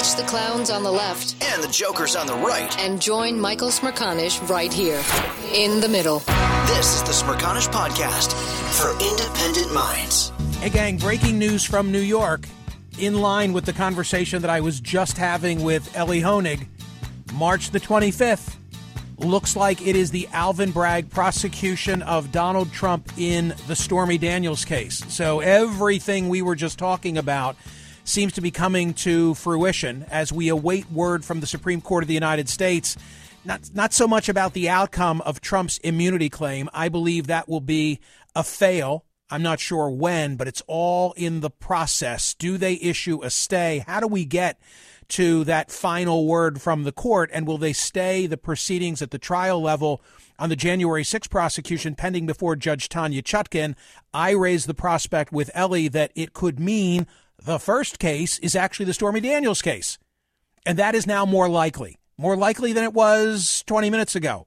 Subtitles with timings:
[0.00, 2.74] Ditch the clowns on the left and the jokers on the right.
[2.78, 5.02] and join Michael Smerconish right here
[5.52, 6.20] in the middle.
[6.64, 8.32] This is the Smerconish Podcast
[8.80, 10.32] for independent minds.
[10.60, 12.46] Hey, gang, breaking news from New York.
[12.98, 16.66] In line with the conversation that I was just having with Ellie Honig,
[17.34, 18.56] March the 25th
[19.18, 24.64] looks like it is the Alvin Bragg prosecution of Donald Trump in the Stormy Daniels
[24.64, 25.04] case.
[25.12, 27.54] So everything we were just talking about
[28.10, 32.08] seems to be coming to fruition as we await word from the Supreme Court of
[32.08, 32.96] the United States.
[33.44, 36.68] Not, not so much about the outcome of Trump's immunity claim.
[36.74, 38.00] I believe that will be
[38.34, 39.06] a fail.
[39.30, 42.34] I'm not sure when, but it's all in the process.
[42.34, 43.84] Do they issue a stay?
[43.86, 44.60] How do we get
[45.10, 47.30] to that final word from the court?
[47.32, 50.02] And will they stay the proceedings at the trial level
[50.38, 53.76] on the January 6 prosecution pending before Judge Tanya Chutkan?
[54.12, 57.06] I raised the prospect with Ellie that it could mean
[57.44, 59.98] the first case is actually the Stormy Daniels case.
[60.66, 64.46] And that is now more likely, more likely than it was 20 minutes ago.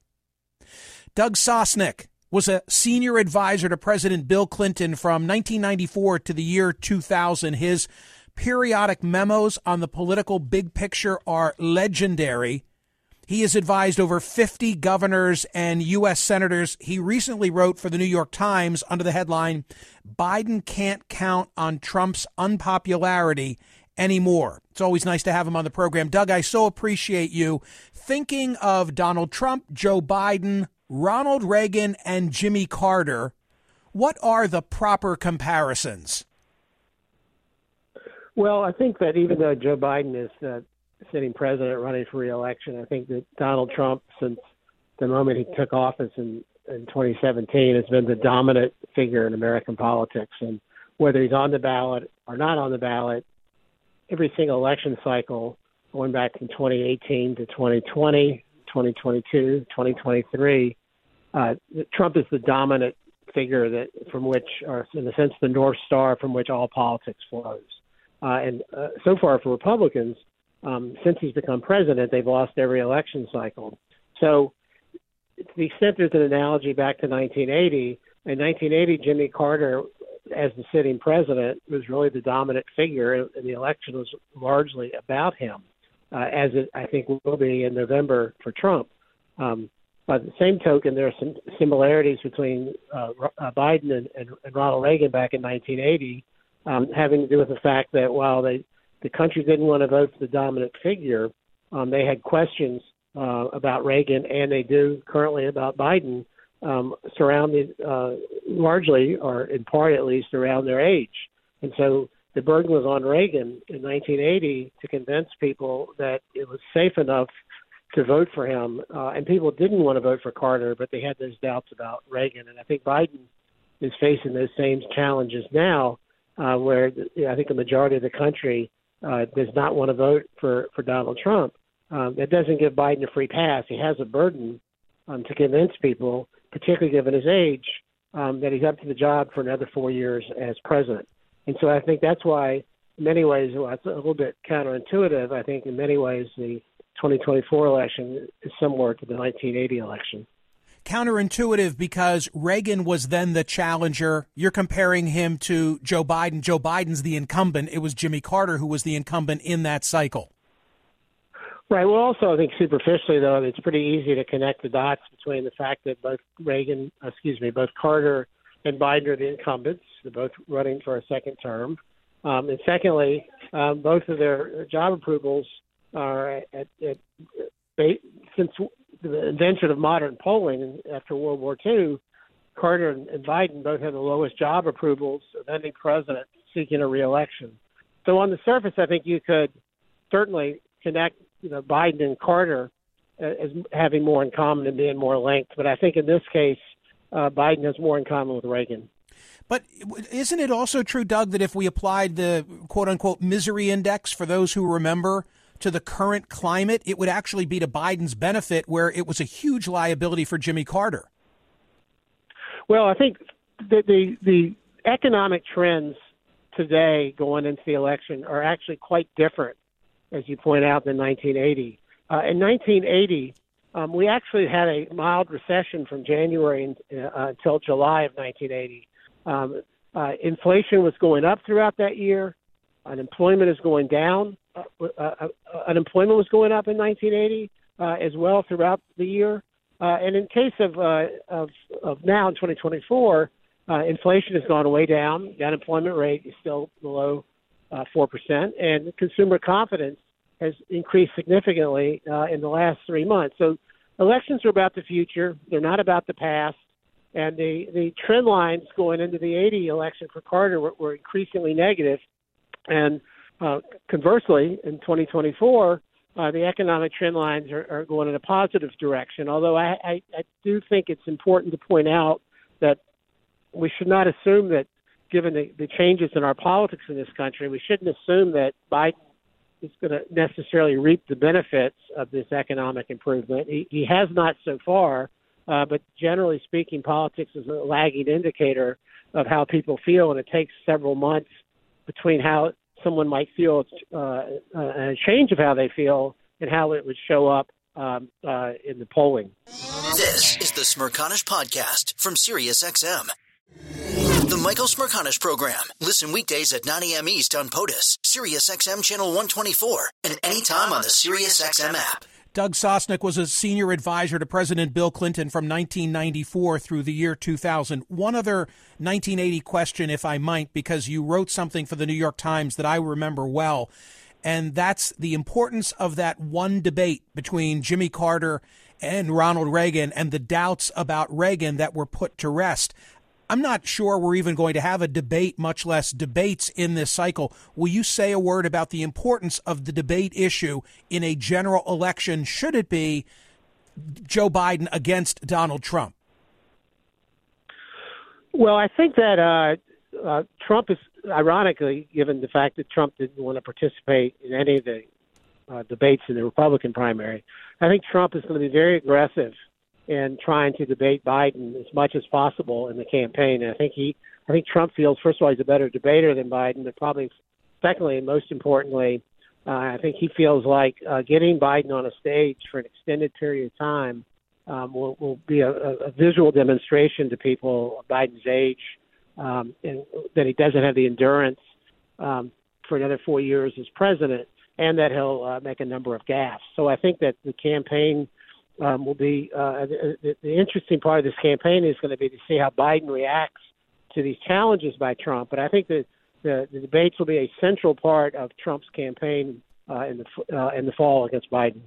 [1.15, 6.73] Doug Sosnik was a senior advisor to President Bill Clinton from 1994 to the year
[6.73, 7.55] 2000.
[7.55, 7.87] His
[8.35, 12.63] periodic memos on the political big picture are legendary.
[13.33, 16.19] He has advised over 50 governors and U.S.
[16.19, 16.77] senators.
[16.79, 19.65] He recently wrote for the New York Times under the headline,
[20.07, 23.57] Biden can't count on Trump's unpopularity
[23.97, 24.61] anymore.
[24.69, 26.09] It's always nice to have him on the program.
[26.09, 32.67] Doug, I so appreciate you thinking of Donald Trump, Joe Biden, Ronald Reagan, and Jimmy
[32.67, 33.33] Carter.
[33.93, 36.23] What are the proper comparisons?
[38.35, 40.63] Well, I think that even though Joe Biden is the
[41.11, 44.39] sitting president running for reelection, I think that Donald Trump, since
[44.99, 49.75] the moment he took office in, in 2017, has been the dominant figure in American
[49.75, 50.35] politics.
[50.41, 50.59] And
[50.97, 53.25] whether he's on the ballot or not on the ballot,
[54.09, 55.57] every single election cycle,
[55.91, 60.77] going back from 2018 to 2020, 2022, 2023,
[61.33, 61.53] uh,
[61.93, 62.95] Trump is the dominant
[63.33, 67.19] figure that from which, or in a sense, the north star from which all politics
[67.29, 67.61] flows.
[68.21, 70.15] Uh, and uh, so far for Republicans,
[70.63, 73.77] um, since he's become president, they've lost every election cycle.
[74.19, 74.53] So,
[75.37, 79.81] to the extent there's an analogy back to 1980, in 1980, Jimmy Carter,
[80.35, 85.35] as the sitting president, was really the dominant figure, and the election was largely about
[85.35, 85.63] him,
[86.11, 88.87] uh, as it I think will be in November for Trump.
[89.37, 89.69] Um,
[90.05, 94.55] by the same token, there are some similarities between uh, uh, Biden and, and, and
[94.55, 96.23] Ronald Reagan back in 1980
[96.65, 98.63] um, having to do with the fact that while they
[99.03, 101.29] the country didn't want to vote for the dominant figure,
[101.71, 102.81] um, they had questions
[103.15, 106.25] uh, about Reagan, and they do currently about Biden,
[106.61, 108.11] um, surrounded uh,
[108.47, 111.09] largely, or in part at least, around their age.
[111.61, 116.59] And so the burden was on Reagan in 1980 to convince people that it was
[116.73, 117.27] safe enough
[117.95, 118.81] to vote for him.
[118.93, 122.03] Uh, and people didn't want to vote for Carter, but they had those doubts about
[122.09, 122.47] Reagan.
[122.47, 123.25] And I think Biden
[123.81, 125.99] is facing those same challenges now
[126.37, 126.91] uh, where
[127.29, 128.71] I think the majority of the country
[129.03, 131.53] uh, does not want to vote for for Donald Trump.
[131.91, 133.63] Um, that doesn't give Biden a free pass.
[133.67, 134.59] He has a burden
[135.07, 137.65] um, to convince people, particularly given his age,
[138.13, 141.07] um, that he's up to the job for another four years as president.
[141.45, 142.63] And so I think that's why,
[142.97, 145.31] in many ways, well, it's a little bit counterintuitive.
[145.31, 146.61] I think in many ways the
[146.95, 150.27] 2024 election is similar to the 1980 election
[150.83, 154.27] counterintuitive because Reagan was then the challenger.
[154.35, 156.41] You're comparing him to Joe Biden.
[156.41, 157.69] Joe Biden's the incumbent.
[157.71, 160.31] It was Jimmy Carter who was the incumbent in that cycle.
[161.69, 161.85] Right.
[161.85, 165.51] Well, also, I think superficially, though, it's pretty easy to connect the dots between the
[165.51, 168.27] fact that both Reagan, excuse me, both Carter
[168.65, 169.83] and Biden are the incumbents.
[170.03, 171.77] They're both running for a second term.
[172.23, 175.47] Um, and secondly, um, both of their job approvals
[175.93, 176.67] are at, at,
[177.79, 177.97] at
[178.37, 178.51] since
[179.03, 181.97] the invention of modern polling after World War II,
[182.55, 187.51] Carter and, Biden both had the lowest job approvals of any president seeking a reelection.
[188.05, 189.51] So on the surface, I think you could
[190.11, 192.71] certainly connect, you know, Biden and Carter
[193.19, 195.53] as having more in common and being more linked.
[195.55, 196.57] But I think in this case,
[197.11, 198.89] uh, Biden has more in common with Reagan.
[199.47, 199.63] But
[200.11, 204.25] isn't it also true, Doug, that if we applied the quote unquote misery index for
[204.25, 205.25] those who remember
[205.63, 209.23] to the current climate, it would actually be to Biden's benefit, where it was a
[209.23, 211.09] huge liability for Jimmy Carter.
[212.67, 213.17] Well, I think
[213.57, 214.55] the the, the
[214.85, 215.95] economic trends
[216.55, 219.57] today going into the election are actually quite different,
[220.11, 221.79] as you point out, than 1980.
[222.09, 223.33] Uh, in 1980,
[223.73, 228.87] um, we actually had a mild recession from January uh, until July of 1980.
[229.25, 229.61] Um,
[229.95, 232.35] uh, inflation was going up throughout that year.
[232.85, 234.37] Unemployment is going down.
[234.55, 235.27] Uh, uh,
[235.67, 239.43] unemployment was going up in 1980 uh, as well throughout the year.
[239.81, 241.49] Uh, and in case of, uh, of
[241.83, 243.29] of now in 2024,
[243.69, 245.35] uh, inflation has gone way down.
[245.37, 247.25] The unemployment rate is still below
[247.71, 249.97] uh, four percent, and consumer confidence
[250.39, 253.35] has increased significantly uh, in the last three months.
[253.37, 253.57] So
[253.99, 256.57] elections are about the future; they're not about the past.
[257.15, 261.53] And the the trend lines going into the 80 election for Carter were, were increasingly
[261.53, 261.99] negative,
[262.67, 263.01] and
[263.43, 263.59] uh,
[263.89, 265.81] conversely, in 2024,
[266.15, 269.27] uh, the economic trend lines are, are going in a positive direction.
[269.27, 272.21] Although I, I, I do think it's important to point out
[272.61, 272.79] that
[273.51, 274.67] we should not assume that,
[275.11, 278.93] given the, the changes in our politics in this country, we shouldn't assume that Biden
[279.61, 283.47] is going to necessarily reap the benefits of this economic improvement.
[283.49, 285.09] He, he has not so far,
[285.47, 288.77] uh, but generally speaking, politics is a lagging indicator
[289.13, 291.29] of how people feel, and it takes several months
[291.85, 292.53] between how
[292.83, 294.23] someone might feel uh,
[294.55, 298.79] a change of how they feel and how it would show up um, uh, in
[298.79, 299.31] the polling.
[299.45, 303.09] This is the Smerconish Podcast from SiriusXM.
[304.29, 305.63] The Michael Smerconish Program.
[305.79, 307.07] Listen weekdays at 9 a.m.
[307.07, 312.05] East on POTUS, SiriusXM Channel 124, and anytime on the SiriusXM app.
[312.33, 317.15] Doug Sosnik was a senior advisor to President Bill Clinton from 1994 through the year
[317.15, 317.85] 2000.
[317.89, 318.47] One other
[318.79, 322.65] 1980 question, if I might, because you wrote something for the New York Times that
[322.65, 323.69] I remember well,
[324.23, 328.41] and that's the importance of that one debate between Jimmy Carter
[328.81, 332.73] and Ronald Reagan and the doubts about Reagan that were put to rest.
[333.33, 336.91] I'm not sure we're even going to have a debate, much less debates in this
[336.91, 337.33] cycle.
[337.55, 341.63] Will you say a word about the importance of the debate issue in a general
[341.65, 343.05] election, should it be
[344.05, 345.95] Joe Biden against Donald Trump?
[348.33, 350.77] Well, I think that uh, uh, Trump is,
[351.09, 354.83] ironically, given the fact that Trump didn't want to participate in any of the
[355.49, 357.23] uh, debates in the Republican primary,
[357.59, 359.33] I think Trump is going to be very aggressive
[359.87, 363.43] and trying to debate Biden as much as possible in the campaign.
[363.43, 363.95] And I think he,
[364.27, 367.09] I think Trump feels first of all he's a better debater than Biden, but probably
[367.61, 369.01] secondly and most importantly,
[369.45, 373.11] uh, I think he feels like uh, getting Biden on a stage for an extended
[373.19, 374.05] period of time
[374.47, 378.59] um, will, will be a, a visual demonstration to people of Biden's age,
[379.17, 379.83] um, and
[380.15, 381.39] that he doesn't have the endurance
[381.99, 382.31] um,
[382.67, 384.27] for another four years as president,
[384.57, 386.37] and that he'll uh, make a number of gaffes.
[386.55, 388.07] So I think that the campaign
[388.63, 392.09] um, will be uh, the, the interesting part of this campaign is going to be
[392.09, 393.41] to see how Biden reacts
[393.93, 395.29] to these challenges by Trump.
[395.29, 395.85] But I think that
[396.23, 400.49] the, the debates will be a central part of Trump's campaign uh, in the uh,
[400.57, 401.61] in the fall against Biden.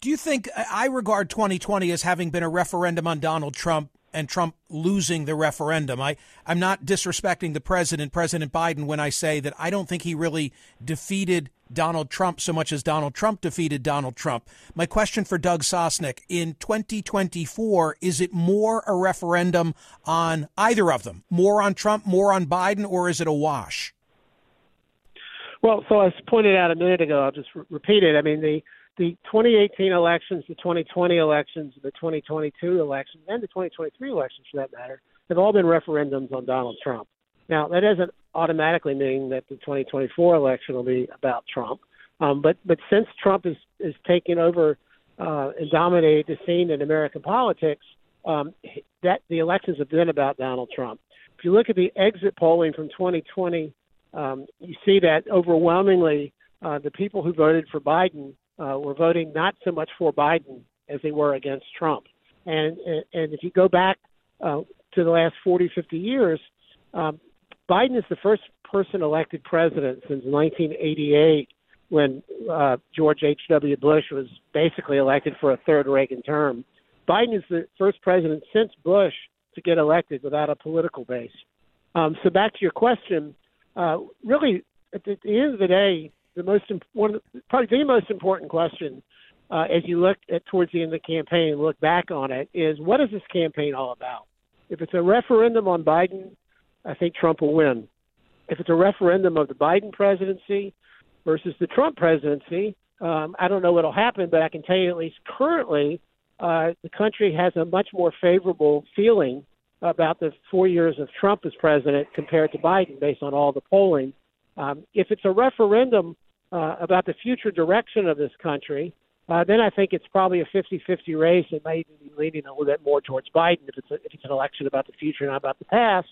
[0.00, 4.28] Do you think I regard 2020 as having been a referendum on Donald Trump and
[4.28, 6.00] Trump losing the referendum.
[6.00, 10.02] I, I'm not disrespecting the president, President Biden, when I say that I don't think
[10.02, 10.52] he really
[10.84, 14.48] defeated Donald Trump so much as Donald Trump defeated Donald Trump.
[14.74, 19.74] My question for Doug Sosnik in 2024 is it more a referendum
[20.04, 21.24] on either of them?
[21.30, 23.94] More on Trump, more on Biden, or is it a wash?
[25.62, 28.16] Well, so as pointed out a minute ago, I'll just re- repeat it.
[28.16, 28.62] I mean, the
[28.98, 34.70] the 2018 elections, the 2020 elections, the 2022 elections, and the 2023 elections, for that
[34.76, 35.00] matter,
[35.30, 37.08] have all been referendums on Donald Trump.
[37.50, 41.80] Now, that doesn't automatically mean that the 2024 election will be about Trump,
[42.20, 44.78] um, but but since Trump is is taking over
[45.18, 47.84] uh, and dominated the scene in American politics,
[48.24, 48.54] um,
[49.02, 51.00] that the elections have been about Donald Trump.
[51.36, 53.74] If you look at the exit polling from 2020,
[54.14, 59.32] um, you see that overwhelmingly uh, the people who voted for Biden uh, were voting
[59.32, 62.04] not so much for Biden as they were against Trump.
[62.46, 62.78] And
[63.12, 63.98] and if you go back
[64.40, 64.60] uh,
[64.94, 66.40] to the last 40, 50 years,
[66.94, 67.18] um,
[67.70, 71.48] Biden is the first person elected president since 1988,
[71.88, 73.76] when uh, George H.W.
[73.76, 76.64] Bush was basically elected for a third Reagan term.
[77.08, 79.14] Biden is the first president since Bush
[79.54, 81.30] to get elected without a political base.
[81.94, 83.34] Um, so back to your question,
[83.76, 87.84] uh, really, at the, at the end of the day, the most one probably the
[87.84, 89.02] most important question
[89.50, 92.30] uh, as you look at towards the end of the campaign and look back on
[92.30, 94.26] it is what is this campaign all about?
[94.68, 96.30] If it's a referendum on Biden,
[96.84, 97.88] I think Trump will win.
[98.48, 100.74] If it's a referendum of the Biden presidency
[101.24, 104.90] versus the Trump presidency, um, I don't know what'll happen, but I can tell you
[104.90, 106.00] at least currently,
[106.38, 109.44] uh, the country has a much more favorable feeling
[109.82, 113.62] about the four years of Trump as president compared to Biden, based on all the
[113.62, 114.12] polling.
[114.56, 116.16] Um, if it's a referendum
[116.52, 118.92] uh, about the future direction of this country,
[119.28, 121.46] uh, then I think it's probably a 50-50 race.
[121.50, 124.24] It may be leaning a little bit more towards Biden if it's a, if it's
[124.24, 126.08] an election about the future, not about the past.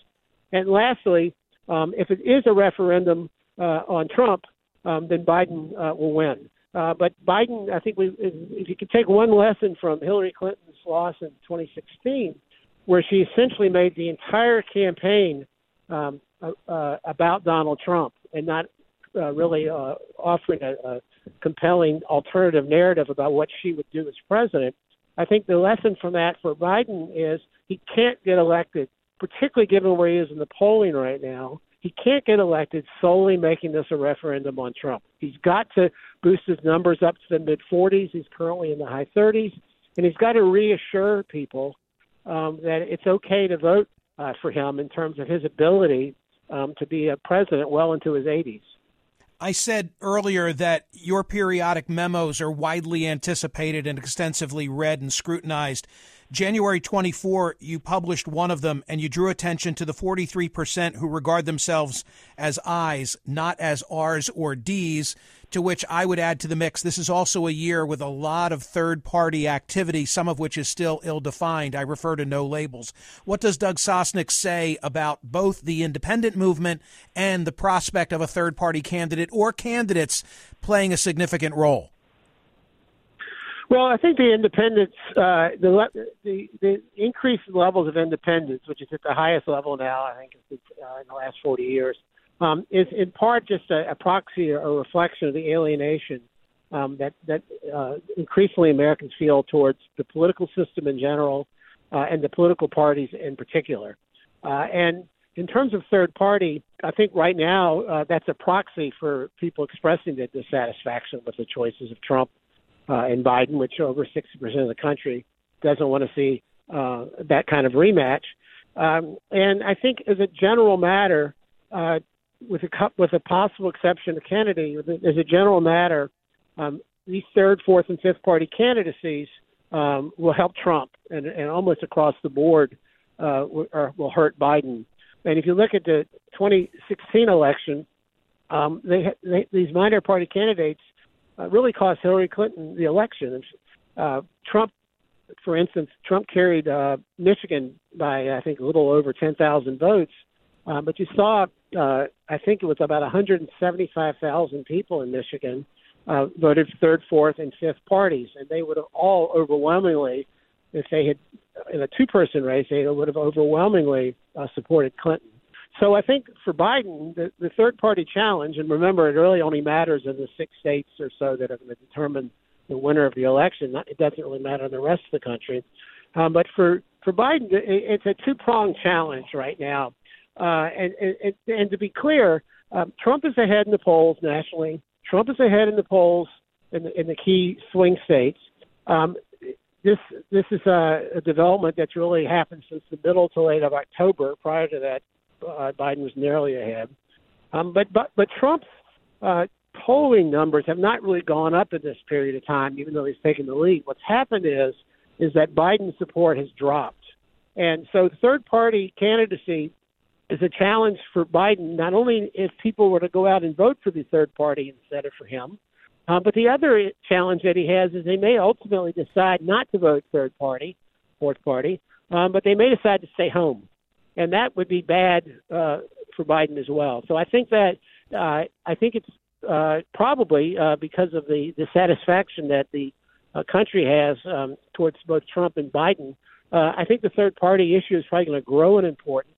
[0.53, 1.35] And lastly,
[1.69, 3.29] um, if it is a referendum
[3.59, 4.45] uh, on Trump,
[4.85, 6.49] um, then Biden uh, will win.
[6.75, 10.77] Uh, but Biden, I think, we, if you could take one lesson from Hillary Clinton's
[10.87, 12.35] loss in 2016,
[12.87, 15.47] where she essentially made the entire campaign
[15.89, 18.67] um, uh, uh, about Donald Trump and not
[19.17, 21.01] uh, really uh, offering a, a
[21.41, 24.75] compelling alternative narrative about what she would do as president.
[25.17, 28.89] I think the lesson from that for Biden is he can't get elected,
[29.19, 31.61] particularly given where he is in the polling right now.
[31.81, 35.03] He can't get elected solely making this a referendum on Trump.
[35.19, 35.91] He's got to
[36.23, 38.11] boost his numbers up to the mid 40s.
[38.11, 39.53] He's currently in the high 30s,
[39.97, 41.77] and he's got to reassure people
[42.27, 46.15] um, that it's okay to vote uh, for him in terms of his ability
[46.51, 48.63] um, to be a president well into his 80s.
[49.41, 55.87] I said earlier that your periodic memos are widely anticipated and extensively read and scrutinized.
[56.31, 61.09] January 24, you published one of them and you drew attention to the 43% who
[61.09, 62.05] regard themselves
[62.37, 65.17] as I's, not as R's or D's
[65.51, 66.83] to which I would add to the mix.
[66.83, 70.59] This is also a year with a lot of third party activity, some of which
[70.59, 71.75] is still ill defined.
[71.75, 72.93] I refer to no labels.
[73.25, 76.83] What does Doug Sosnik say about both the independent movement
[77.17, 80.23] and the prospect of a third party candidate or candidates
[80.61, 81.93] playing a significant role?
[83.71, 88.89] Well, I think the independence, uh, the, the the increased levels of independence, which is
[88.93, 91.97] at the highest level now, I think, uh, in the last 40 years,
[92.41, 96.23] um, is in part just a, a proxy or a reflection of the alienation
[96.73, 97.43] um, that that
[97.75, 101.47] uh, increasingly Americans feel towards the political system in general
[101.93, 103.99] uh, and the political parties in particular.
[104.45, 105.05] Uh, and
[105.37, 109.65] in terms of third party, I think right now uh, that's a proxy for people
[109.65, 112.31] expressing their dissatisfaction with the choices of Trump
[112.89, 115.25] uh, and Biden, which over 60% of the country
[115.63, 116.43] doesn't want to see
[116.73, 118.25] uh, that kind of rematch.
[118.77, 121.35] Um, and I think, as a general matter,
[121.73, 121.99] uh,
[122.49, 126.11] with a with a possible exception of Kennedy, as a general matter,
[126.57, 129.27] um, these third, fourth, and fifth party candidacies
[129.73, 132.77] um, will help Trump, and, and almost across the board
[133.19, 133.67] uh, will,
[133.97, 134.85] will hurt Biden.
[135.25, 136.07] And if you look at the
[136.39, 137.87] 2016 election,
[138.51, 140.81] um, they, they these minor party candidates
[141.39, 143.43] uh, really cost Hillary Clinton the election.
[143.97, 144.73] Uh, Trump,
[145.45, 150.13] for instance, Trump carried uh, Michigan by I think a little over 10,000 votes,
[150.67, 155.67] uh, but you saw uh, I think it was about 175,000 people in Michigan
[156.07, 160.27] uh, voted third, fourth, and fifth parties, and they would have all overwhelmingly,
[160.73, 161.19] if they had
[161.73, 165.29] in a two-person race, they would have overwhelmingly uh, supported Clinton.
[165.81, 170.03] So I think for Biden, the, the third-party challenge, and remember, it really only matters
[170.05, 172.31] in the six states or so that are going to determine
[172.69, 173.75] the winner of the election.
[173.87, 175.65] It doesn't really matter in the rest of the country.
[176.15, 179.95] Um, but for for Biden, it's a two-pronged challenge right now.
[180.39, 184.83] Uh, and, and, and to be clear, um, Trump is ahead in the polls nationally.
[185.09, 186.29] Trump is ahead in the polls
[186.73, 188.39] in the, in the key swing states.
[188.87, 189.17] Um,
[189.85, 189.99] this
[190.31, 194.35] this is a, a development that's really happened since the middle to late of October.
[194.43, 195.03] Prior to that,
[195.47, 196.89] uh, Biden was narrowly ahead.
[197.53, 198.67] Um, but but but Trump's
[199.23, 199.47] uh,
[199.87, 203.17] polling numbers have not really gone up in this period of time, even though he's
[203.23, 203.83] taken the lead.
[203.85, 204.75] What's happened is
[205.19, 207.05] is that Biden's support has dropped,
[207.57, 209.73] and so third party candidacy
[210.31, 213.79] is a challenge for Biden, not only if people were to go out and vote
[213.83, 215.59] for the third party instead of for him,
[216.07, 219.79] uh, but the other challenge that he has is they may ultimately decide not to
[219.79, 220.77] vote third party,
[221.19, 221.81] fourth party,
[222.11, 223.69] um, but they may decide to stay home.
[224.19, 225.79] And that would be bad uh,
[226.15, 227.03] for Biden as well.
[227.07, 227.75] So I think that
[228.13, 229.09] uh, I think it's
[229.49, 232.93] uh, probably uh, because of the, the satisfaction that the
[233.35, 236.17] uh, country has um, towards both Trump and Biden.
[236.51, 239.35] Uh, I think the third party issue is probably going to grow in importance.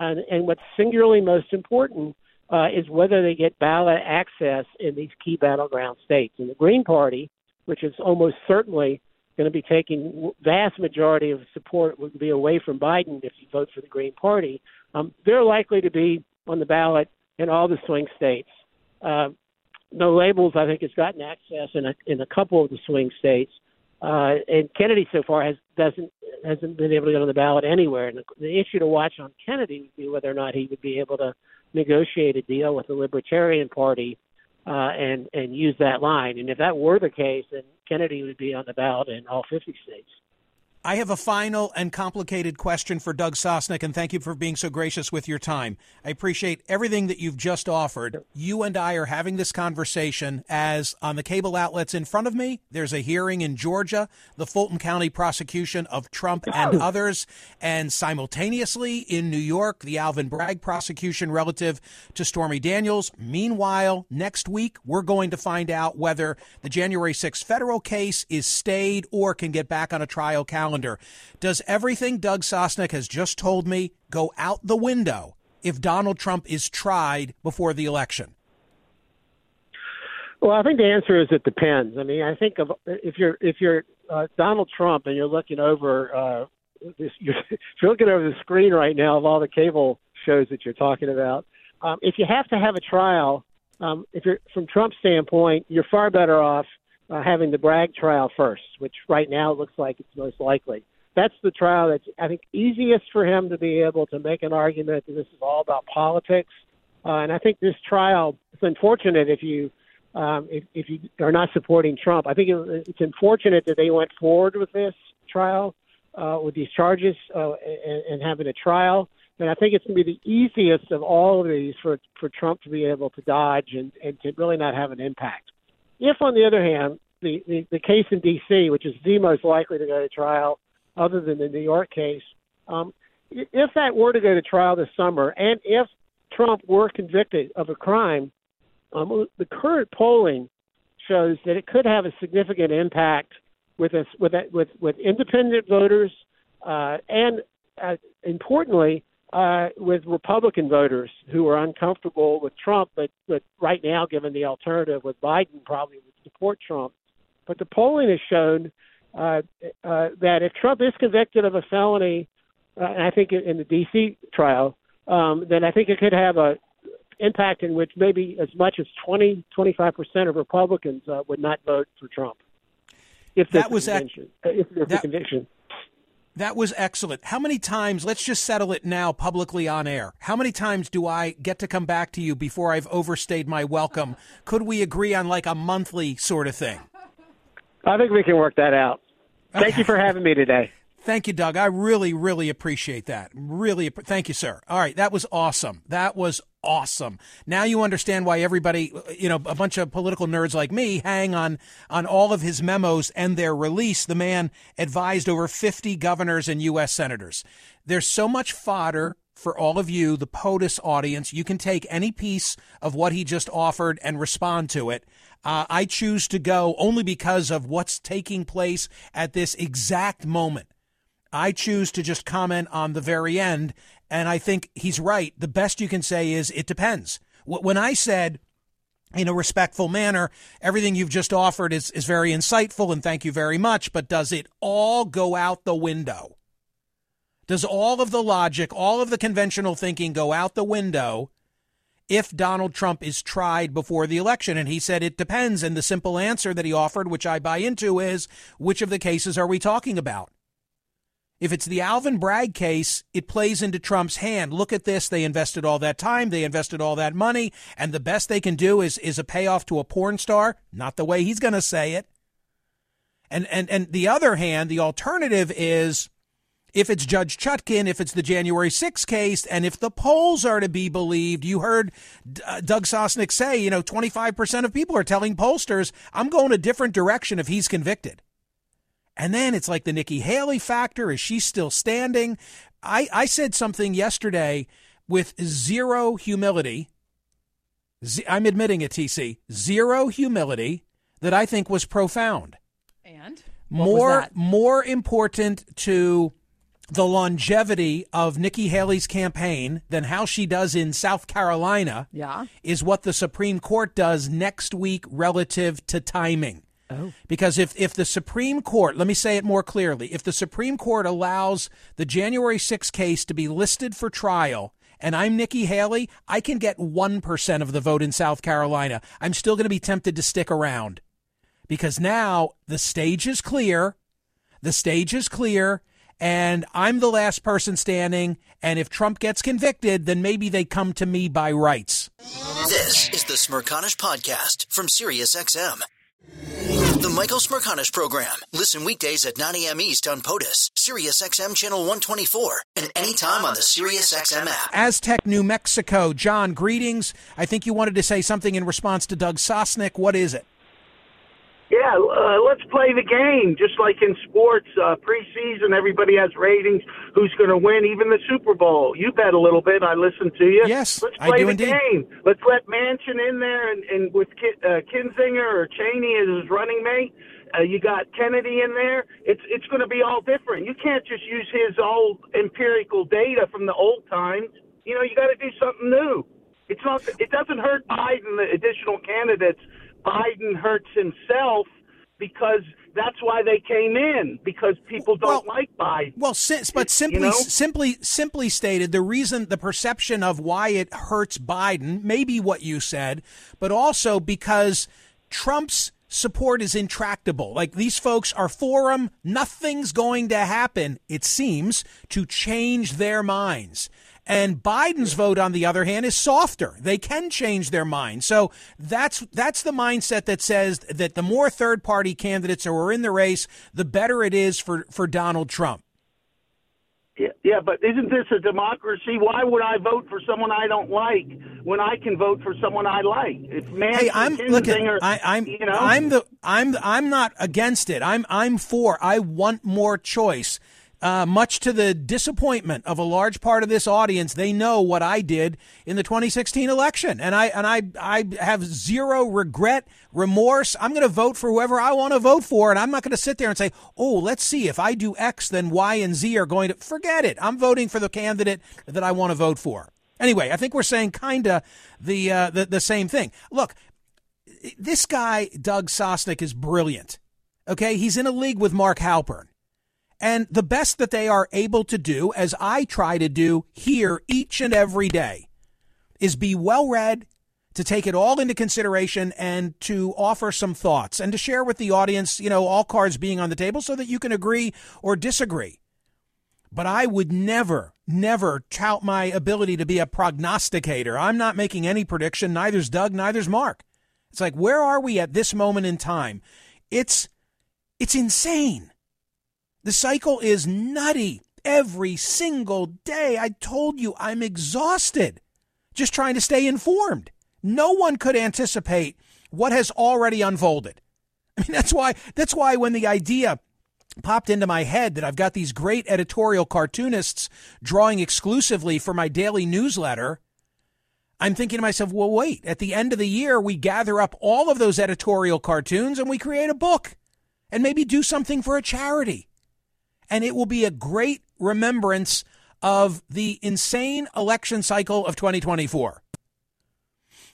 [0.00, 2.16] And, and what's singularly most important
[2.50, 6.34] uh, is whether they get ballot access in these key battleground states.
[6.38, 7.30] And the Green Party,
[7.66, 9.00] which is almost certainly
[9.36, 13.48] going to be taking vast majority of support would be away from Biden if you
[13.52, 14.60] vote for the Green Party.
[14.94, 18.48] Um, they're likely to be on the ballot in all the swing states.
[19.02, 19.28] Uh,
[19.92, 23.10] no labels, I think, has gotten access in a, in a couple of the swing
[23.18, 23.52] states.
[24.02, 26.12] Uh, and Kennedy so far has doesn't
[26.44, 28.08] hasn't been able to get on the ballot anywhere.
[28.08, 30.80] And the, the issue to watch on Kennedy would be whether or not he would
[30.82, 31.32] be able to
[31.72, 34.18] negotiate a deal with the Libertarian Party
[34.66, 36.38] uh, and and use that line.
[36.38, 39.44] And if that were the case, then Kennedy would be on the ballot in all
[39.48, 40.08] 50 states.
[40.86, 44.54] I have a final and complicated question for Doug Sosnik, and thank you for being
[44.54, 45.78] so gracious with your time.
[46.04, 48.22] I appreciate everything that you've just offered.
[48.34, 52.34] You and I are having this conversation as on the cable outlets in front of
[52.34, 57.26] me, there's a hearing in Georgia, the Fulton County prosecution of Trump and others,
[57.62, 61.80] and simultaneously in New York, the Alvin Bragg prosecution relative
[62.12, 63.10] to Stormy Daniels.
[63.16, 68.44] Meanwhile, next week, we're going to find out whether the January 6th federal case is
[68.44, 70.98] stayed or can get back on a trial calendar calendar.
[71.40, 76.50] Does everything Doug Sosnik has just told me go out the window if Donald Trump
[76.50, 78.34] is tried before the election?
[80.40, 81.96] Well, I think the answer is it depends.
[81.96, 85.58] I mean, I think of if you're if you're uh, Donald Trump and you're looking
[85.58, 86.44] over uh,
[86.98, 90.46] this, you're, if you're looking over the screen right now of all the cable shows
[90.50, 91.46] that you're talking about.
[91.80, 93.44] Um, if you have to have a trial,
[93.80, 96.66] um, if you're from Trump's standpoint, you're far better off
[97.10, 100.82] uh, having the Bragg trial first, which right now looks like it's most likely.
[101.14, 104.52] That's the trial that's, I think, easiest for him to be able to make an
[104.52, 106.52] argument that this is all about politics.
[107.04, 109.70] Uh, and I think this trial, it's unfortunate if you
[110.14, 112.26] um, if, if you are not supporting Trump.
[112.28, 114.94] I think it, it's unfortunate that they went forward with this
[115.28, 115.74] trial,
[116.14, 119.08] uh, with these charges, uh, and, and having a trial.
[119.40, 122.28] And I think it's going to be the easiest of all of these for for
[122.28, 125.50] Trump to be able to dodge and, and to really not have an impact.
[126.04, 129.42] If, on the other hand, the, the, the case in D.C., which is the most
[129.42, 130.58] likely to go to trial,
[130.98, 132.22] other than the New York case,
[132.68, 132.92] um,
[133.30, 135.86] if that were to go to trial this summer, and if
[136.30, 138.30] Trump were convicted of a crime,
[138.92, 140.50] um, the current polling
[141.08, 143.32] shows that it could have a significant impact
[143.78, 146.12] with with with with independent voters,
[146.66, 147.40] uh, and
[147.82, 149.02] uh, importantly,
[149.32, 154.44] uh, with Republican voters who are uncomfortable with Trump, but, but right now, given the
[154.44, 156.92] alternative with Biden, probably would support Trump.
[157.46, 158.70] But the polling has shown
[159.14, 159.42] uh,
[159.82, 162.28] uh, that if Trump is convicted of a felony,
[162.80, 164.18] uh, and I think in the D.C.
[164.32, 164.76] trial,
[165.06, 166.56] um, then I think it could have a
[167.20, 171.60] impact in which maybe as much as 20, 25 percent of Republicans uh, would not
[171.64, 172.36] vote for Trump.
[173.36, 175.46] If that was ac- if there's that, a conviction.
[176.36, 177.26] That was excellent.
[177.26, 180.14] How many times, let's just settle it now publicly on air.
[180.18, 183.62] How many times do I get to come back to you before I've overstayed my
[183.62, 184.16] welcome?
[184.44, 186.80] Could we agree on like a monthly sort of thing?
[187.84, 189.00] I think we can work that out.
[189.52, 189.78] Thank okay.
[189.78, 190.72] you for having me today.
[191.02, 191.56] Thank you, Doug.
[191.56, 193.30] I really, really appreciate that.
[193.34, 194.60] Really, thank you, sir.
[194.68, 195.82] All right, that was awesome.
[195.86, 197.18] That was awesome.
[197.46, 201.34] Now you understand why everybody, you know, a bunch of political nerds like me hang
[201.34, 204.06] on on all of his memos and their release.
[204.06, 206.92] The man advised over 50 governors and U.S.
[206.92, 207.44] senators.
[207.86, 211.32] There's so much fodder for all of you, the POTUS audience.
[211.32, 215.04] You can take any piece of what he just offered and respond to it.
[215.44, 220.68] Uh, I choose to go only because of what's taking place at this exact moment.
[221.34, 223.74] I choose to just comment on the very end.
[224.10, 225.32] And I think he's right.
[225.36, 227.20] The best you can say is it depends.
[227.44, 228.38] When I said,
[229.14, 233.32] in a respectful manner, everything you've just offered is, is very insightful and thank you
[233.32, 236.36] very much, but does it all go out the window?
[237.46, 241.30] Does all of the logic, all of the conventional thinking go out the window
[242.08, 244.56] if Donald Trump is tried before the election?
[244.56, 245.62] And he said it depends.
[245.62, 248.98] And the simple answer that he offered, which I buy into, is which of the
[248.98, 250.30] cases are we talking about?
[251.44, 254.54] If it's the Alvin Bragg case, it plays into Trump's hand.
[254.54, 255.10] Look at this.
[255.10, 256.30] They invested all that time.
[256.30, 257.52] They invested all that money.
[257.76, 260.56] And the best they can do is, is a payoff to a porn star.
[260.72, 262.08] Not the way he's going to say it.
[263.30, 266.08] And, and, and the other hand, the alternative is
[266.72, 270.60] if it's Judge Chutkan, if it's the January 6th case, and if the polls are
[270.60, 271.92] to be believed, you heard
[272.46, 276.58] uh, Doug Sosnik say, you know, 25% of people are telling pollsters, I'm going a
[276.58, 278.22] different direction if he's convicted.
[279.16, 281.10] And then it's like the Nikki Haley factor.
[281.10, 282.36] Is she still standing?
[282.82, 284.66] I, I said something yesterday
[285.08, 286.88] with zero humility.
[288.02, 289.38] i I'm admitting it, TC.
[289.52, 290.84] Zero humility
[291.20, 292.56] that I think was profound.
[293.04, 296.32] And more more important to
[296.90, 302.46] the longevity of Nikki Haley's campaign than how she does in South Carolina yeah.
[302.62, 306.62] is what the Supreme Court does next week relative to timing.
[306.90, 307.12] Oh.
[307.28, 310.76] Because if, if the Supreme Court, let me say it more clearly, if the Supreme
[310.76, 316.08] Court allows the January 6 case to be listed for trial, and I'm Nikki Haley,
[316.28, 319.00] I can get 1% of the vote in South Carolina.
[319.20, 321.00] I'm still going to be tempted to stick around
[321.68, 323.96] because now the stage is clear.
[324.62, 325.82] The stage is clear,
[326.20, 328.38] and I'm the last person standing.
[328.62, 332.10] And if Trump gets convicted, then maybe they come to me by rights.
[332.68, 335.82] This is the Smerconish Podcast from SiriusXM.
[337.04, 338.34] The Michael Smerconish Program.
[338.54, 339.78] Listen weekdays at 9 a.m.
[339.78, 344.70] East on POTUS, SiriusXM Channel 124, and anytime on the SiriusXM app.
[344.72, 346.14] Aztec, New Mexico.
[346.14, 347.12] John, greetings.
[347.36, 349.98] I think you wanted to say something in response to Doug Sosnik.
[349.98, 350.46] What is it?
[351.70, 353.56] Yeah, uh, let's play the game.
[353.58, 356.82] Just like in sports, uh, preseason, everybody has ratings.
[357.14, 357.84] Who's going to win?
[357.86, 358.94] Even the Super Bowl.
[358.96, 359.82] You bet a little bit.
[359.82, 360.64] I listen to you.
[360.66, 361.74] Yes, let's I play do the indeed.
[361.90, 362.06] game.
[362.24, 366.50] Let's let Manchin in there, and, and with Ki- uh, Kinzinger or Cheney as his
[366.50, 367.14] running mate.
[367.56, 369.06] Uh, you got Kennedy in there.
[369.24, 370.66] It's it's going to be all different.
[370.66, 374.48] You can't just use his old empirical data from the old times.
[374.84, 376.26] You know, you got to do something new.
[376.68, 377.02] It's not.
[377.18, 378.36] It doesn't hurt Biden.
[378.36, 379.60] The additional candidates.
[380.04, 381.66] Biden hurts himself
[382.18, 382.62] because
[382.94, 386.16] that's why they came in because people don't Well- like Biden.
[386.16, 387.32] Well, si- but simply, know?
[387.32, 392.78] simply, simply stated, the reason, the perception of why it hurts Biden, maybe what you
[392.80, 393.22] said,
[393.58, 394.86] but also because
[395.28, 397.52] Trump's support is intractable.
[397.52, 399.10] Like these folks are for him.
[399.24, 403.90] Nothing's going to happen, it seems, to change their minds.
[404.26, 406.74] And Biden's vote, on the other hand, is softer.
[406.80, 408.24] They can change their mind.
[408.24, 412.90] So that's that's the mindset that says that the more third party candidates who are
[412.90, 415.82] in the race, the better it is for, for Donald Trump.
[417.16, 419.18] Yeah, yeah, but isn't this a democracy?
[419.18, 421.28] Why would I vote for someone I don't like
[421.62, 423.36] when I can vote for someone I like?
[423.50, 427.10] If Manchin, Hey, I'm look at Kinzinger, I, I'm you know, I'm the I'm I'm
[427.10, 428.02] not against it.
[428.02, 428.98] I'm I'm for.
[429.00, 430.58] I want more choice.
[431.02, 435.02] Uh, much to the disappointment of a large part of this audience, they know what
[435.02, 440.76] I did in the 2016 election, and I and I I have zero regret, remorse.
[440.80, 443.10] I'm going to vote for whoever I want to vote for, and I'm not going
[443.10, 446.14] to sit there and say, "Oh, let's see if I do X, then Y and
[446.14, 447.36] Z are going to." Forget it.
[447.40, 449.90] I'm voting for the candidate that I want to vote for.
[450.18, 451.62] Anyway, I think we're saying kinda
[452.00, 453.30] the uh, the the same thing.
[453.50, 453.74] Look,
[454.78, 457.18] this guy, Doug Sosnik, is brilliant.
[457.68, 457.96] Okay.
[457.96, 459.46] He's in a league with Mark Halperin.
[460.24, 464.22] And the best that they are able to do, as I try to do here
[464.26, 465.48] each and every day,
[466.18, 467.26] is be well read,
[467.74, 471.76] to take it all into consideration and to offer some thoughts and to share with
[471.76, 474.72] the audience, you know, all cards being on the table so that you can agree
[475.02, 475.78] or disagree.
[476.72, 481.18] But I would never, never tout my ability to be a prognosticator.
[481.18, 482.54] I'm not making any prediction.
[482.54, 483.82] Neither's Doug, neither's Mark.
[484.30, 486.40] It's like, where are we at this moment in time?
[486.90, 487.28] It's,
[488.00, 488.90] it's insane.
[489.84, 493.36] The cycle is nutty every single day.
[493.38, 495.40] I told you I'm exhausted
[495.94, 497.30] just trying to stay informed.
[497.62, 499.16] No one could anticipate
[499.50, 501.00] what has already unfolded.
[501.58, 503.60] I mean, that's why, that's why when the idea
[504.22, 507.48] popped into my head that I've got these great editorial cartoonists
[507.82, 510.40] drawing exclusively for my daily newsletter,
[511.38, 514.34] I'm thinking to myself, well, wait, at the end of the year, we gather up
[514.40, 517.16] all of those editorial cartoons and we create a book
[517.70, 519.48] and maybe do something for a charity.
[520.30, 522.44] And it will be a great remembrance
[522.82, 526.22] of the insane election cycle of 2024.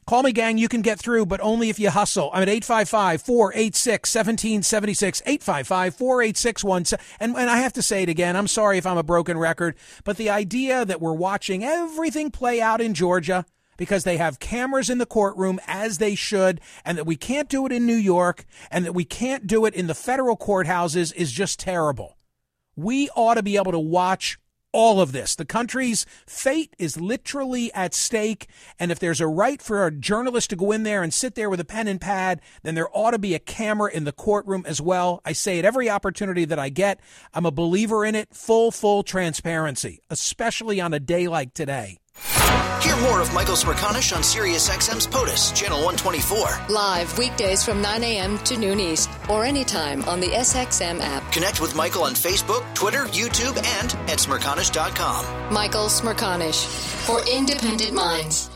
[0.07, 0.59] Call me, gang.
[0.59, 2.31] You can get through, but only if you hustle.
[2.33, 5.23] I'm at 855 486 1776.
[5.25, 8.35] 855 486 And and I have to say it again.
[8.35, 12.61] I'm sorry if I'm a broken record, but the idea that we're watching everything play
[12.61, 17.07] out in Georgia because they have cameras in the courtroom as they should, and that
[17.07, 19.95] we can't do it in New York, and that we can't do it in the
[19.95, 22.19] federal courthouses is just terrible.
[22.77, 24.39] We ought to be able to watch
[24.73, 25.35] all of this.
[25.35, 28.49] The country's fate is literally at stake.
[28.79, 31.51] And if there's a right for a journalist to go in there and sit there
[31.51, 34.65] with a pen and pad, then there ought to be a camera in the courtroom
[34.67, 35.21] as well.
[35.25, 37.01] I say it every opportunity that I get.
[37.35, 38.35] I'm a believer in it.
[38.35, 42.00] Full, full transparency, especially on a day like today.
[42.83, 46.67] Hear more of Michael Smerconish on SiriusXM's POTUS, Channel 124.
[46.69, 48.39] Live weekdays from 9 a.m.
[48.39, 51.31] to noon East or anytime on the SXM app.
[51.33, 55.53] Connect with Michael on Facebook, Twitter, YouTube, and at Smerconish.com.
[55.53, 56.67] Michael Smerconish
[57.07, 58.50] for independent minds.